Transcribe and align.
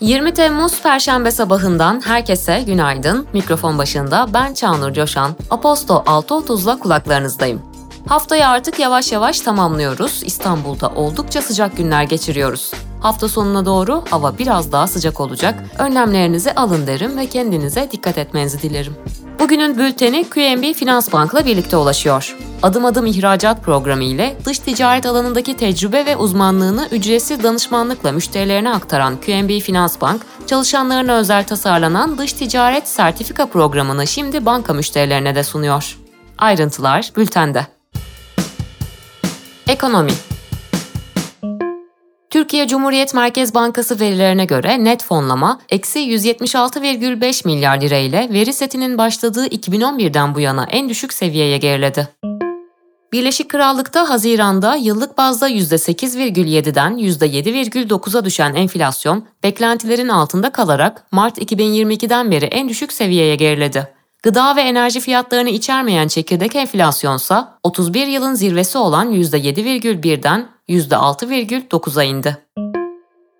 20 0.00 0.34
Temmuz 0.34 0.82
Perşembe 0.82 1.30
sabahından 1.30 2.00
herkese 2.06 2.62
günaydın. 2.66 3.26
Mikrofon 3.32 3.78
başında 3.78 4.26
ben 4.34 4.54
Çağnur 4.54 4.92
Coşan. 4.92 5.36
Aposto 5.50 5.94
6.30'la 5.94 6.78
kulaklarınızdayım. 6.78 7.62
Haftayı 8.06 8.48
artık 8.48 8.78
yavaş 8.78 9.12
yavaş 9.12 9.40
tamamlıyoruz. 9.40 10.22
İstanbul'da 10.24 10.88
oldukça 10.88 11.42
sıcak 11.42 11.76
günler 11.76 12.02
geçiriyoruz. 12.02 12.72
Hafta 13.00 13.28
sonuna 13.28 13.66
doğru 13.66 14.04
hava 14.10 14.38
biraz 14.38 14.72
daha 14.72 14.86
sıcak 14.86 15.20
olacak. 15.20 15.64
Önlemlerinizi 15.78 16.52
alın 16.52 16.86
derim 16.86 17.18
ve 17.18 17.26
kendinize 17.26 17.88
dikkat 17.90 18.18
etmenizi 18.18 18.62
dilerim. 18.62 18.96
Bugünün 19.38 19.78
bülteni 19.78 20.24
QNB 20.30 20.74
Finans 20.74 21.12
Bank'la 21.12 21.46
birlikte 21.46 21.76
ulaşıyor. 21.76 22.36
Adım 22.62 22.84
adım 22.84 23.06
ihracat 23.06 23.64
programı 23.64 24.04
ile 24.04 24.36
dış 24.44 24.58
ticaret 24.58 25.06
alanındaki 25.06 25.56
tecrübe 25.56 26.06
ve 26.06 26.16
uzmanlığını 26.16 26.88
ücretsiz 26.92 27.42
danışmanlıkla 27.42 28.12
müşterilerine 28.12 28.70
aktaran 28.70 29.16
QNB 29.20 29.60
Finans 29.60 30.00
Bank, 30.00 30.22
çalışanlarına 30.46 31.18
özel 31.18 31.46
tasarlanan 31.46 32.18
dış 32.18 32.32
ticaret 32.32 32.88
sertifika 32.88 33.46
programını 33.46 34.06
şimdi 34.06 34.46
banka 34.46 34.72
müşterilerine 34.72 35.34
de 35.34 35.44
sunuyor. 35.44 35.98
Ayrıntılar 36.38 37.10
bültende. 37.16 37.66
Ekonomi 39.68 40.12
Türkiye 42.30 42.68
Cumhuriyet 42.68 43.14
Merkez 43.14 43.54
Bankası 43.54 44.00
verilerine 44.00 44.44
göre 44.44 44.84
net 44.84 45.04
fonlama 45.04 45.60
eksi 45.68 45.98
176,5 45.98 47.46
milyar 47.46 47.80
lira 47.80 47.96
ile 47.96 48.28
veri 48.32 48.52
setinin 48.52 48.98
başladığı 48.98 49.46
2011'den 49.46 50.34
bu 50.34 50.40
yana 50.40 50.66
en 50.70 50.88
düşük 50.88 51.12
seviyeye 51.12 51.58
geriledi. 51.58 52.08
Birleşik 53.12 53.48
Krallık'ta 53.48 54.10
Haziran'da 54.10 54.74
yıllık 54.74 55.18
bazda 55.18 55.50
%8,7'den 55.50 56.98
%7,9'a 56.98 58.24
düşen 58.24 58.54
enflasyon 58.54 59.24
beklentilerin 59.42 60.08
altında 60.08 60.50
kalarak 60.50 61.12
Mart 61.12 61.38
2022'den 61.38 62.30
beri 62.30 62.44
en 62.44 62.68
düşük 62.68 62.92
seviyeye 62.92 63.36
geriledi. 63.36 63.88
Gıda 64.22 64.56
ve 64.56 64.60
enerji 64.60 65.00
fiyatlarını 65.00 65.50
içermeyen 65.50 66.08
çekirdek 66.08 66.56
enflasyonsa 66.56 67.58
31 67.62 68.06
yılın 68.06 68.34
zirvesi 68.34 68.78
olan 68.78 69.12
%7,1'den 69.12 70.57
%6,9'a 70.68 72.04
indi. 72.04 72.36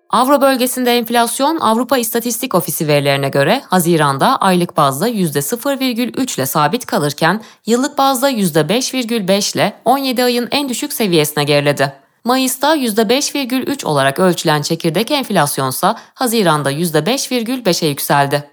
Avro 0.09 0.41
bölgesinde 0.41 0.97
enflasyon 0.97 1.59
Avrupa 1.59 1.97
İstatistik 1.97 2.55
Ofisi 2.55 2.87
verilerine 2.87 3.29
göre 3.29 3.61
Haziran'da 3.67 4.37
aylık 4.37 4.77
bazda 4.77 5.09
%0,3 5.09 6.35
ile 6.35 6.45
sabit 6.45 6.85
kalırken 6.85 7.41
yıllık 7.65 7.97
bazda 7.97 8.31
%5,5 8.31 9.55
ile 9.55 9.73
17 9.85 10.23
ayın 10.23 10.47
en 10.51 10.69
düşük 10.69 10.93
seviyesine 10.93 11.43
geriledi. 11.43 11.93
Mayıs'ta 12.23 12.75
%5,3 12.75 13.85
olarak 13.85 14.19
ölçülen 14.19 14.61
çekirdek 14.61 15.11
enflasyonsa 15.11 15.95
Haziran'da 16.13 16.71
%5,5'e 16.71 17.87
yükseldi. 17.87 18.51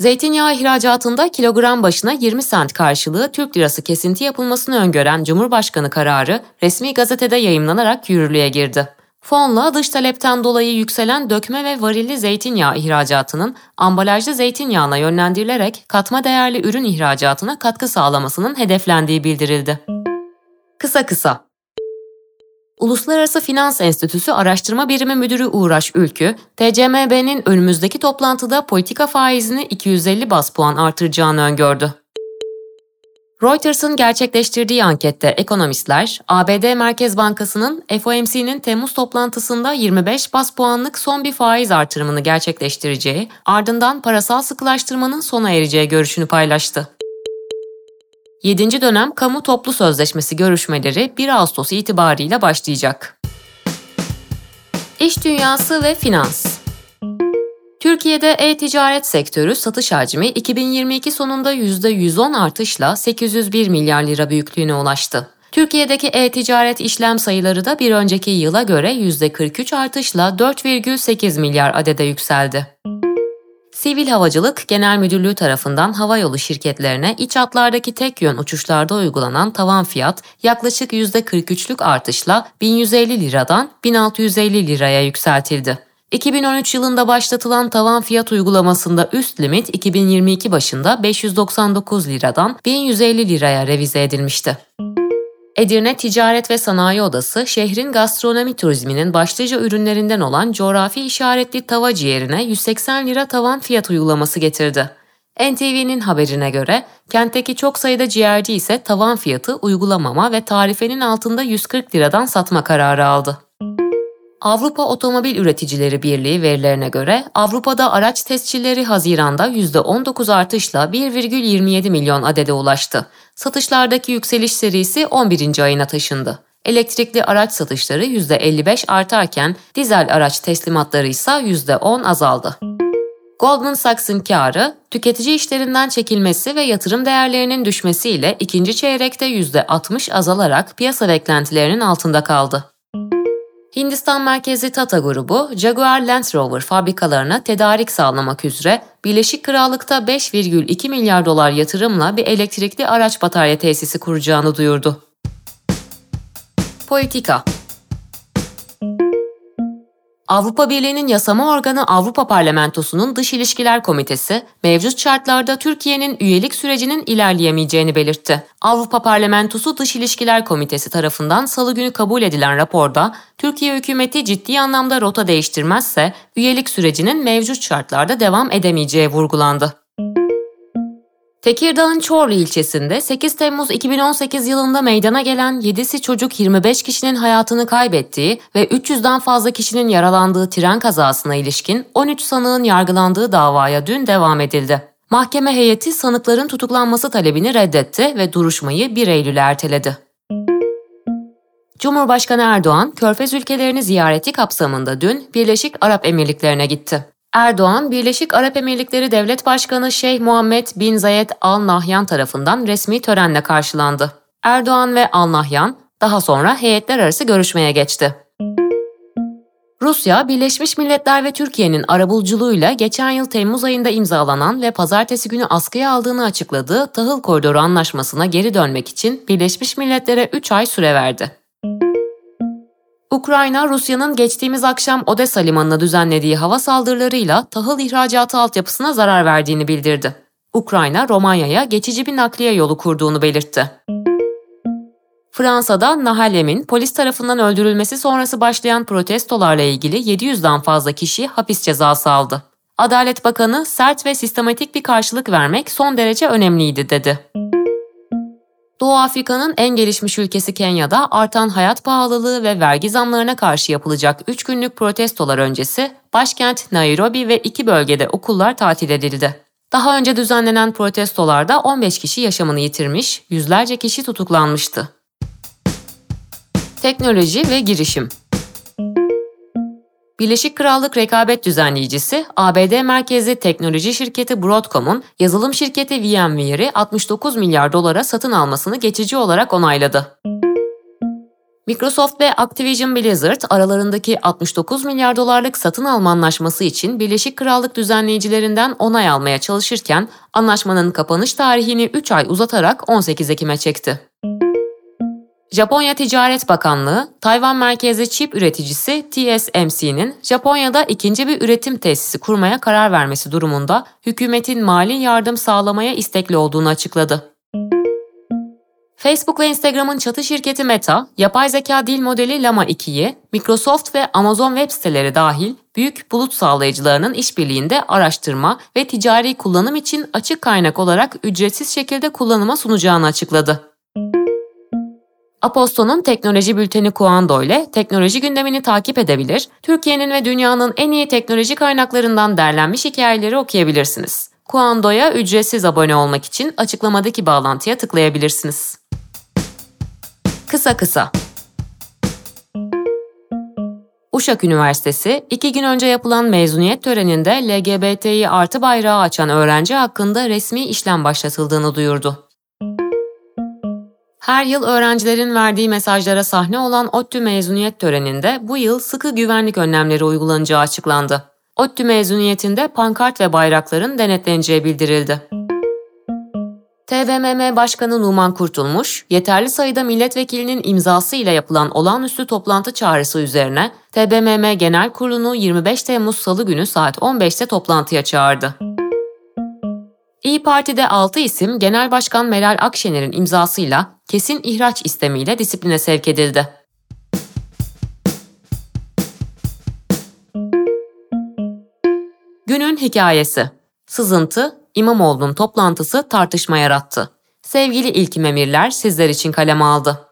Zeytinyağı 0.00 0.54
ihracatında 0.54 1.28
kilogram 1.28 1.82
başına 1.82 2.12
20 2.12 2.42
sent 2.42 2.72
karşılığı 2.72 3.32
Türk 3.32 3.56
lirası 3.56 3.82
kesinti 3.82 4.24
yapılmasını 4.24 4.78
öngören 4.78 5.24
Cumhurbaşkanı 5.24 5.90
kararı 5.90 6.42
resmi 6.62 6.94
gazetede 6.94 7.36
yayımlanarak 7.36 8.10
yürürlüğe 8.10 8.48
girdi. 8.48 8.88
Fonla 9.20 9.74
dış 9.74 9.88
talepten 9.88 10.44
dolayı 10.44 10.74
yükselen 10.74 11.30
dökme 11.30 11.64
ve 11.64 11.82
varilli 11.82 12.18
zeytinyağı 12.18 12.76
ihracatının 12.76 13.56
ambalajlı 13.76 14.34
zeytinyağına 14.34 14.96
yönlendirilerek 14.96 15.84
katma 15.88 16.24
değerli 16.24 16.68
ürün 16.68 16.84
ihracatına 16.84 17.58
katkı 17.58 17.88
sağlamasının 17.88 18.58
hedeflendiği 18.58 19.24
bildirildi. 19.24 19.80
Kısa 20.78 21.06
kısa 21.06 21.49
Uluslararası 22.80 23.40
Finans 23.40 23.80
Enstitüsü 23.80 24.32
Araştırma 24.32 24.88
Birimi 24.88 25.14
Müdürü 25.14 25.46
Uğraş 25.46 25.92
Ülkü, 25.94 26.36
TCMB'nin 26.56 27.48
önümüzdeki 27.48 27.98
toplantıda 27.98 28.66
politika 28.66 29.06
faizini 29.06 29.62
250 29.62 30.30
bas 30.30 30.50
puan 30.50 30.76
artıracağını 30.76 31.42
öngördü. 31.42 31.94
Reuters'ın 33.42 33.96
gerçekleştirdiği 33.96 34.84
ankette 34.84 35.28
ekonomistler, 35.28 36.20
ABD 36.28 36.74
Merkez 36.74 37.16
Bankası'nın 37.16 37.84
FOMC'nin 38.02 38.60
Temmuz 38.60 38.92
toplantısında 38.92 39.72
25 39.72 40.34
bas 40.34 40.50
puanlık 40.50 40.98
son 40.98 41.24
bir 41.24 41.32
faiz 41.32 41.70
artırımını 41.70 42.20
gerçekleştireceği, 42.20 43.28
ardından 43.44 44.02
parasal 44.02 44.42
sıkılaştırmanın 44.42 45.20
sona 45.20 45.50
ereceği 45.50 45.88
görüşünü 45.88 46.26
paylaştı. 46.26 46.88
7. 48.42 48.80
dönem 48.80 49.14
kamu 49.14 49.42
toplu 49.42 49.72
sözleşmesi 49.72 50.36
görüşmeleri 50.36 51.12
1 51.18 51.28
Ağustos 51.28 51.72
itibarıyla 51.72 52.42
başlayacak. 52.42 53.20
İş 55.00 55.24
dünyası 55.24 55.82
ve 55.82 55.94
finans 55.94 56.58
Türkiye'de 57.80 58.30
e-ticaret 58.32 59.06
sektörü 59.06 59.54
satış 59.54 59.92
hacmi 59.92 60.26
2022 60.26 61.12
sonunda 61.12 61.54
%110 61.54 62.36
artışla 62.36 62.96
801 62.96 63.68
milyar 63.68 64.02
lira 64.02 64.30
büyüklüğüne 64.30 64.74
ulaştı. 64.74 65.30
Türkiye'deki 65.52 66.06
e-ticaret 66.06 66.80
işlem 66.80 67.18
sayıları 67.18 67.64
da 67.64 67.78
bir 67.78 67.92
önceki 67.92 68.30
yıla 68.30 68.62
göre 68.62 68.92
%43 68.92 69.76
artışla 69.76 70.28
4,8 70.38 71.40
milyar 71.40 71.72
adede 71.74 72.04
yükseldi. 72.04 72.66
Sivil 73.72 74.08
Havacılık 74.08 74.68
Genel 74.68 74.98
Müdürlüğü 74.98 75.34
tarafından 75.34 75.92
havayolu 75.92 76.38
şirketlerine 76.38 77.14
iç 77.18 77.36
hatlardaki 77.36 77.92
tek 77.92 78.22
yön 78.22 78.36
uçuşlarda 78.38 78.94
uygulanan 78.94 79.50
tavan 79.50 79.84
fiyat 79.84 80.22
yaklaşık 80.42 80.92
%43'lük 80.92 81.84
artışla 81.84 82.48
1150 82.60 83.20
liradan 83.20 83.70
1650 83.84 84.66
liraya 84.66 85.04
yükseltildi. 85.04 85.78
2013 86.10 86.74
yılında 86.74 87.08
başlatılan 87.08 87.70
tavan 87.70 88.02
fiyat 88.02 88.32
uygulamasında 88.32 89.08
üst 89.12 89.40
limit 89.40 89.74
2022 89.74 90.52
başında 90.52 91.02
599 91.02 92.08
liradan 92.08 92.58
1150 92.64 93.28
liraya 93.28 93.66
revize 93.66 94.02
edilmişti. 94.02 94.58
Edirne 95.60 95.96
Ticaret 95.96 96.50
ve 96.50 96.58
Sanayi 96.58 97.02
Odası, 97.02 97.46
şehrin 97.46 97.92
gastronomi 97.92 98.54
turizminin 98.54 99.14
başlıca 99.14 99.60
ürünlerinden 99.60 100.20
olan 100.20 100.52
coğrafi 100.52 101.00
işaretli 101.00 101.66
tava 101.66 101.94
ciğerine 101.94 102.42
180 102.44 103.06
lira 103.06 103.26
tavan 103.26 103.60
fiyat 103.60 103.90
uygulaması 103.90 104.40
getirdi. 104.40 104.90
NTV'nin 105.40 106.00
haberine 106.00 106.50
göre 106.50 106.84
kentteki 107.10 107.56
çok 107.56 107.78
sayıda 107.78 108.08
ciğerci 108.08 108.54
ise 108.54 108.82
tavan 108.82 109.16
fiyatı 109.16 109.56
uygulamama 109.56 110.32
ve 110.32 110.44
tarifenin 110.44 111.00
altında 111.00 111.42
140 111.42 111.94
liradan 111.94 112.26
satma 112.26 112.64
kararı 112.64 113.06
aldı. 113.06 113.38
Avrupa 114.40 114.82
Otomobil 114.82 115.36
Üreticileri 115.36 116.02
Birliği 116.02 116.42
verilerine 116.42 116.88
göre 116.88 117.24
Avrupa'da 117.34 117.92
araç 117.92 118.22
tescilleri 118.22 118.84
Haziran'da 118.84 119.48
%19 119.48 120.32
artışla 120.32 120.84
1,27 120.84 121.90
milyon 121.90 122.22
adede 122.22 122.52
ulaştı. 122.52 123.06
Satışlardaki 123.34 124.12
yükseliş 124.12 124.52
serisi 124.52 125.06
11. 125.06 125.58
ayına 125.58 125.86
taşındı. 125.86 126.38
Elektrikli 126.64 127.24
araç 127.24 127.52
satışları 127.52 128.04
%55 128.04 128.84
artarken 128.88 129.56
dizel 129.74 130.08
araç 130.10 130.40
teslimatları 130.40 131.06
ise 131.06 131.30
%10 131.30 132.04
azaldı. 132.04 132.58
Goldman 133.38 133.74
Sachs'ın 133.74 134.20
karı, 134.20 134.74
tüketici 134.90 135.34
işlerinden 135.34 135.88
çekilmesi 135.88 136.56
ve 136.56 136.62
yatırım 136.62 137.06
değerlerinin 137.06 137.64
düşmesiyle 137.64 138.36
ikinci 138.40 138.76
çeyrekte 138.76 139.26
%60 139.26 140.12
azalarak 140.12 140.76
piyasa 140.76 141.08
beklentilerinin 141.08 141.80
altında 141.80 142.24
kaldı. 142.24 142.69
Hindistan 143.76 144.22
merkezli 144.22 144.70
Tata 144.70 144.98
grubu, 144.98 145.50
Jaguar 145.56 146.00
Land 146.00 146.34
Rover 146.34 146.60
fabrikalarına 146.60 147.42
tedarik 147.42 147.90
sağlamak 147.90 148.44
üzere 148.44 148.82
Birleşik 149.04 149.44
Krallık'ta 149.44 149.98
5,2 149.98 150.88
milyar 150.88 151.24
dolar 151.24 151.50
yatırımla 151.50 152.16
bir 152.16 152.26
elektrikli 152.26 152.86
araç 152.86 153.22
batarya 153.22 153.58
tesisi 153.58 153.98
kuracağını 153.98 154.56
duyurdu. 154.56 155.02
Politika 156.86 157.44
Avrupa 160.30 160.70
Birliği'nin 160.70 161.08
yasama 161.08 161.50
organı 161.50 161.84
Avrupa 161.84 162.26
Parlamentosu'nun 162.26 163.16
Dış 163.16 163.32
İlişkiler 163.32 163.82
Komitesi, 163.82 164.42
mevcut 164.62 164.98
şartlarda 164.98 165.56
Türkiye'nin 165.56 166.16
üyelik 166.20 166.54
sürecinin 166.54 167.02
ilerleyemeyeceğini 167.06 167.94
belirtti. 167.94 168.44
Avrupa 168.60 169.02
Parlamentosu 169.02 169.76
Dış 169.76 169.96
İlişkiler 169.96 170.44
Komitesi 170.44 170.90
tarafından 170.90 171.46
salı 171.46 171.74
günü 171.74 171.90
kabul 171.90 172.22
edilen 172.22 172.56
raporda, 172.56 173.14
Türkiye 173.38 173.76
hükümeti 173.76 174.24
ciddi 174.24 174.60
anlamda 174.60 175.00
rota 175.00 175.26
değiştirmezse 175.26 176.14
üyelik 176.36 176.70
sürecinin 176.70 177.24
mevcut 177.24 177.62
şartlarda 177.62 178.20
devam 178.20 178.52
edemeyeceği 178.52 179.08
vurgulandı. 179.08 179.79
Tekirdağ'ın 181.42 182.00
Çorlu 182.00 182.32
ilçesinde 182.32 183.00
8 183.00 183.36
Temmuz 183.36 183.70
2018 183.70 184.46
yılında 184.46 184.82
meydana 184.82 185.22
gelen 185.22 185.60
7'si 185.60 186.00
çocuk 186.00 186.40
25 186.40 186.82
kişinin 186.82 187.14
hayatını 187.14 187.66
kaybettiği 187.66 188.40
ve 188.54 188.64
300'den 188.64 189.20
fazla 189.20 189.50
kişinin 189.50 189.88
yaralandığı 189.88 190.50
tren 190.50 190.78
kazasına 190.78 191.34
ilişkin 191.34 191.86
13 191.94 192.20
sanığın 192.20 192.64
yargılandığı 192.64 193.32
davaya 193.32 193.86
dün 193.86 194.06
devam 194.06 194.40
edildi. 194.40 194.82
Mahkeme 195.10 195.52
heyeti 195.52 195.92
sanıkların 195.92 196.48
tutuklanması 196.48 197.10
talebini 197.10 197.54
reddetti 197.54 198.14
ve 198.16 198.32
duruşmayı 198.32 198.96
1 198.96 199.08
Eylül'e 199.08 199.40
erteledi. 199.40 199.98
Cumhurbaşkanı 201.78 202.42
Erdoğan, 202.42 202.90
Körfez 202.90 203.34
ülkelerini 203.34 203.82
ziyareti 203.82 204.32
kapsamında 204.32 205.00
dün 205.00 205.30
Birleşik 205.34 205.74
Arap 205.80 206.06
Emirlikleri'ne 206.06 206.66
gitti. 206.66 207.04
Erdoğan, 207.32 207.90
Birleşik 207.90 208.34
Arap 208.34 208.56
Emirlikleri 208.56 209.10
Devlet 209.10 209.46
Başkanı 209.46 209.92
Şeyh 209.92 210.20
Muhammed 210.20 210.66
bin 210.76 210.96
Zayed 210.96 211.30
Al 211.40 211.66
Nahyan 211.66 212.06
tarafından 212.06 212.66
resmi 212.66 213.00
törenle 213.00 213.40
karşılandı. 213.40 214.12
Erdoğan 214.42 214.94
ve 214.94 215.10
Al 215.10 215.32
Nahyan 215.32 215.76
daha 216.00 216.20
sonra 216.20 216.56
heyetler 216.56 216.98
arası 216.98 217.24
görüşmeye 217.24 217.72
geçti. 217.72 218.14
Rusya, 219.82 220.28
Birleşmiş 220.28 220.78
Milletler 220.78 221.24
ve 221.24 221.32
Türkiye'nin 221.32 221.84
arabuluculuğuyla 221.88 222.72
geçen 222.72 223.10
yıl 223.10 223.26
Temmuz 223.26 223.64
ayında 223.64 223.88
imzalanan 223.88 224.62
ve 224.62 224.70
pazartesi 224.70 225.28
günü 225.28 225.44
askıya 225.44 225.92
aldığını 225.92 226.24
açıkladığı 226.24 226.86
Tahıl 226.86 227.22
Koridoru 227.22 227.58
Anlaşması'na 227.58 228.26
geri 228.26 228.54
dönmek 228.54 228.88
için 228.88 229.24
Birleşmiş 229.28 229.76
Milletler'e 229.76 230.30
3 230.32 230.52
ay 230.52 230.66
süre 230.66 230.94
verdi. 230.94 231.39
Ukrayna, 233.12 233.68
Rusya'nın 233.68 234.16
geçtiğimiz 234.16 234.64
akşam 234.64 235.02
Odessa 235.06 235.40
limanına 235.40 235.80
düzenlediği 235.80 236.36
hava 236.36 236.58
saldırılarıyla 236.58 237.44
tahıl 237.44 237.78
ihracatı 237.78 238.38
altyapısına 238.38 238.92
zarar 238.92 239.24
verdiğini 239.24 239.68
bildirdi. 239.68 240.14
Ukrayna, 240.54 241.08
Romanya'ya 241.08 241.64
geçici 241.64 242.06
bir 242.06 242.16
nakliye 242.16 242.52
yolu 242.52 242.76
kurduğunu 242.76 243.22
belirtti. 243.22 243.70
Fransa'da 245.32 246.04
Nahalem'in 246.04 246.64
polis 246.64 246.92
tarafından 246.92 247.38
öldürülmesi 247.38 247.98
sonrası 247.98 248.40
başlayan 248.40 248.84
protestolarla 248.84 249.62
ilgili 249.62 249.96
700'den 249.96 250.60
fazla 250.60 250.92
kişi 250.92 251.26
hapis 251.26 251.62
cezası 251.62 252.10
aldı. 252.10 252.42
Adalet 252.78 253.24
Bakanı 253.24 253.66
sert 253.66 254.06
ve 254.06 254.14
sistematik 254.14 254.74
bir 254.74 254.82
karşılık 254.82 255.30
vermek 255.30 255.70
son 255.70 255.96
derece 255.96 256.28
önemliydi 256.28 256.90
dedi. 256.90 257.18
Doğu 258.80 258.96
Afrika'nın 258.96 259.54
en 259.56 259.76
gelişmiş 259.76 260.18
ülkesi 260.18 260.54
Kenya'da 260.54 261.08
artan 261.10 261.48
hayat 261.48 261.84
pahalılığı 261.84 262.42
ve 262.42 262.60
vergi 262.60 262.90
zamlarına 262.90 263.36
karşı 263.36 263.72
yapılacak 263.72 264.20
3 264.26 264.44
günlük 264.44 264.76
protestolar 264.76 265.38
öncesi 265.38 265.92
başkent 266.12 266.72
Nairobi 266.72 267.28
ve 267.28 267.38
iki 267.38 267.66
bölgede 267.66 268.08
okullar 268.08 268.56
tatil 268.56 268.90
edildi. 268.90 269.40
Daha 269.72 269.98
önce 269.98 270.16
düzenlenen 270.16 270.72
protestolarda 270.72 271.60
15 271.60 271.98
kişi 271.98 272.20
yaşamını 272.20 272.60
yitirmiş, 272.60 273.22
yüzlerce 273.30 273.76
kişi 273.76 274.02
tutuklanmıştı. 274.02 274.88
Teknoloji 276.82 277.48
ve 277.48 277.60
girişim 277.60 278.08
Birleşik 280.20 280.56
Krallık 280.56 280.96
rekabet 280.96 281.44
düzenleyicisi 281.44 282.26
ABD 282.36 282.82
merkezli 282.82 283.36
teknoloji 283.36 283.94
şirketi 283.94 284.42
Broadcom'un 284.42 285.02
yazılım 285.18 285.54
şirketi 285.54 285.94
VMware'i 286.02 286.70
69 286.74 287.36
milyar 287.36 287.72
dolara 287.72 288.04
satın 288.04 288.32
almasını 288.32 288.76
geçici 288.76 289.16
olarak 289.16 289.52
onayladı. 289.52 290.18
Microsoft 291.66 292.20
ve 292.20 292.32
Activision 292.32 292.96
Blizzard 292.96 293.40
aralarındaki 293.50 294.20
69 294.26 294.84
milyar 294.84 295.16
dolarlık 295.16 295.56
satın 295.56 295.84
alma 295.84 296.10
anlaşması 296.10 296.64
için 296.64 297.00
Birleşik 297.00 297.36
Krallık 297.36 297.76
düzenleyicilerinden 297.76 298.76
onay 298.78 299.08
almaya 299.08 299.38
çalışırken 299.38 300.08
anlaşmanın 300.32 300.90
kapanış 300.90 301.34
tarihini 301.34 301.84
3 301.84 302.12
ay 302.12 302.24
uzatarak 302.28 302.90
18 302.90 303.30
Ekim'e 303.30 303.56
çekti. 303.56 304.09
Japonya 305.52 305.94
Ticaret 305.94 306.48
Bakanlığı, 306.48 307.08
Tayvan 307.20 307.56
merkezli 307.56 308.10
çip 308.10 308.34
üreticisi 308.34 309.06
TSMC'nin 309.10 310.14
Japonya'da 310.22 310.82
ikinci 310.82 311.28
bir 311.28 311.42
üretim 311.42 311.78
tesisi 311.78 312.18
kurmaya 312.18 312.60
karar 312.60 312.92
vermesi 312.92 313.32
durumunda 313.32 313.84
hükümetin 314.06 314.64
mali 314.64 314.92
yardım 314.92 315.36
sağlamaya 315.36 315.94
istekli 315.94 316.36
olduğunu 316.36 316.68
açıkladı. 316.68 317.34
Facebook 318.96 319.40
ve 319.40 319.46
Instagram'ın 319.46 319.98
çatı 319.98 320.24
şirketi 320.24 320.64
Meta, 320.64 321.06
yapay 321.18 321.48
zeka 321.48 321.86
dil 321.86 322.00
modeli 322.00 322.42
Llama 322.42 322.64
2'yi 322.64 323.16
Microsoft 323.32 323.94
ve 323.94 324.06
Amazon 324.12 324.56
web 324.56 324.70
siteleri 324.70 325.14
dahil 325.14 325.54
büyük 325.76 326.12
bulut 326.12 326.34
sağlayıcılarının 326.34 327.14
işbirliğinde 327.14 327.82
araştırma 327.88 328.58
ve 328.76 328.86
ticari 328.86 329.34
kullanım 329.34 329.76
için 329.76 330.10
açık 330.12 330.42
kaynak 330.42 330.78
olarak 330.78 331.16
ücretsiz 331.22 331.70
şekilde 331.70 332.08
kullanıma 332.08 332.56
sunacağını 332.56 333.06
açıkladı. 333.06 333.69
Aposto'nun 335.42 336.02
teknoloji 336.02 336.56
bülteni 336.56 336.90
Kuando 336.90 337.42
ile 337.42 337.66
teknoloji 337.72 338.20
gündemini 338.20 338.62
takip 338.62 338.98
edebilir, 338.98 339.48
Türkiye'nin 339.62 340.10
ve 340.10 340.24
dünyanın 340.24 340.74
en 340.76 340.90
iyi 340.92 341.08
teknoloji 341.08 341.54
kaynaklarından 341.54 342.36
derlenmiş 342.36 342.84
hikayeleri 342.84 343.36
okuyabilirsiniz. 343.36 344.30
Kuando'ya 344.44 345.12
ücretsiz 345.12 345.64
abone 345.64 345.96
olmak 345.96 346.24
için 346.24 346.54
açıklamadaki 346.56 347.26
bağlantıya 347.26 347.76
tıklayabilirsiniz. 347.76 348.78
Kısa 350.46 350.76
kısa 350.76 351.12
Uşak 354.12 354.44
Üniversitesi, 354.44 355.24
iki 355.30 355.52
gün 355.52 355.64
önce 355.64 355.86
yapılan 355.86 356.24
mezuniyet 356.24 356.82
töreninde 356.82 357.30
LGBTİ 357.30 358.28
artı 358.28 358.62
bayrağı 358.62 359.00
açan 359.00 359.28
öğrenci 359.28 359.74
hakkında 359.74 360.28
resmi 360.28 360.64
işlem 360.64 361.04
başlatıldığını 361.04 361.74
duyurdu. 361.74 362.29
Her 364.20 364.44
yıl 364.44 364.62
öğrencilerin 364.62 365.34
verdiği 365.34 365.68
mesajlara 365.68 366.24
sahne 366.24 366.58
olan 366.58 366.96
ODTÜ 366.96 367.20
mezuniyet 367.20 367.78
töreninde 367.78 368.38
bu 368.42 368.56
yıl 368.56 368.78
sıkı 368.78 369.14
güvenlik 369.14 369.58
önlemleri 369.58 370.04
uygulanacağı 370.04 370.60
açıklandı. 370.60 371.24
ODTÜ 371.56 371.84
mezuniyetinde 371.84 372.68
pankart 372.68 373.20
ve 373.20 373.32
bayrakların 373.32 373.98
denetleneceği 373.98 374.64
bildirildi. 374.64 375.28
TBMM 376.86 377.56
Başkanı 377.56 378.02
Numan 378.02 378.34
Kurtulmuş, 378.34 379.06
yeterli 379.10 379.50
sayıda 379.50 379.84
milletvekilinin 379.84 380.60
imzası 380.64 381.16
ile 381.16 381.30
yapılan 381.30 381.70
olağanüstü 381.70 382.26
toplantı 382.26 382.72
çağrısı 382.74 383.20
üzerine 383.20 383.72
TBMM 383.92 384.52
Genel 384.52 384.90
Kurulu'nu 384.90 385.34
25 385.34 385.82
Temmuz 385.82 386.16
Salı 386.16 386.46
günü 386.46 386.66
saat 386.66 386.98
15'te 386.98 387.46
toplantıya 387.46 388.04
çağırdı. 388.04 388.54
İyi 390.24 390.42
Parti'de 390.42 390.88
6 390.88 391.20
isim 391.20 391.58
Genel 391.58 391.90
Başkan 391.90 392.26
Meral 392.26 392.56
Akşener'in 392.60 393.12
imzasıyla 393.12 394.00
kesin 394.08 394.40
ihraç 394.42 394.82
istemiyle 394.84 395.38
disipline 395.38 395.78
sevk 395.78 396.08
edildi. 396.08 396.48
Günün 402.46 402.76
hikayesi. 402.76 403.50
Sızıntı, 403.86 404.60
İmamoğlu'nun 404.74 405.34
toplantısı 405.34 406.08
tartışma 406.08 406.58
yarattı. 406.58 407.10
Sevgili 407.42 407.88
ilkim 407.88 408.24
emirler 408.24 408.70
sizler 408.70 409.08
için 409.08 409.32
kaleme 409.32 409.64
aldı. 409.64 410.09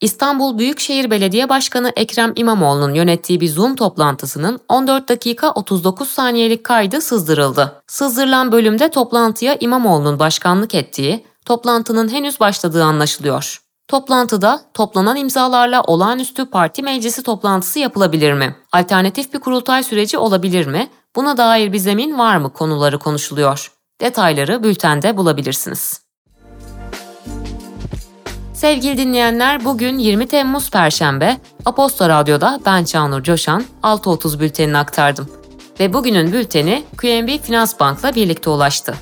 İstanbul 0.00 0.58
Büyükşehir 0.58 1.10
Belediye 1.10 1.48
Başkanı 1.48 1.92
Ekrem 1.96 2.32
İmamoğlu'nun 2.36 2.94
yönettiği 2.94 3.40
bir 3.40 3.48
Zoom 3.48 3.76
toplantısının 3.76 4.60
14 4.68 5.08
dakika 5.08 5.50
39 5.50 6.08
saniyelik 6.08 6.64
kaydı 6.64 7.00
sızdırıldı. 7.00 7.82
Sızdırılan 7.86 8.52
bölümde 8.52 8.90
toplantıya 8.90 9.56
İmamoğlu'nun 9.60 10.18
başkanlık 10.18 10.74
ettiği, 10.74 11.26
toplantının 11.44 12.08
henüz 12.08 12.40
başladığı 12.40 12.84
anlaşılıyor. 12.84 13.62
Toplantıda 13.88 14.60
toplanan 14.74 15.16
imzalarla 15.16 15.82
olağanüstü 15.82 16.46
parti 16.46 16.82
meclisi 16.82 17.22
toplantısı 17.22 17.78
yapılabilir 17.78 18.32
mi? 18.32 18.56
Alternatif 18.72 19.34
bir 19.34 19.38
kurultay 19.38 19.82
süreci 19.82 20.18
olabilir 20.18 20.66
mi? 20.66 20.90
Buna 21.16 21.36
dair 21.36 21.72
bir 21.72 21.78
zemin 21.78 22.18
var 22.18 22.36
mı 22.36 22.52
konuları 22.52 22.98
konuşuluyor. 22.98 23.72
Detayları 24.00 24.62
bültende 24.62 25.16
bulabilirsiniz. 25.16 26.07
Sevgili 28.58 28.96
dinleyenler 28.96 29.64
bugün 29.64 29.98
20 29.98 30.26
Temmuz 30.26 30.70
Perşembe 30.70 31.36
Aposto 31.64 32.08
Radyo'da 32.08 32.60
ben 32.66 32.84
Çağnur 32.84 33.22
Coşan 33.22 33.64
6.30 33.82 34.40
bültenini 34.40 34.78
aktardım. 34.78 35.28
Ve 35.80 35.92
bugünün 35.92 36.32
bülteni 36.32 36.84
QNB 36.96 37.42
Finans 37.42 37.80
Bank'la 37.80 38.14
birlikte 38.14 38.50
ulaştı. 38.50 38.94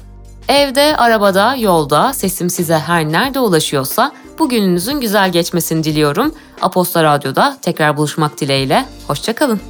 Evde, 0.48 0.96
arabada, 0.96 1.54
yolda 1.54 2.12
sesim 2.12 2.50
size 2.50 2.78
her 2.78 3.04
nerede 3.04 3.40
ulaşıyorsa 3.40 4.12
bugününüzün 4.38 5.00
güzel 5.00 5.32
geçmesini 5.32 5.84
diliyorum. 5.84 6.34
Aposto 6.62 7.02
Radyo'da 7.02 7.58
tekrar 7.62 7.96
buluşmak 7.96 8.40
dileğiyle. 8.40 8.84
Hoşçakalın. 9.06 9.60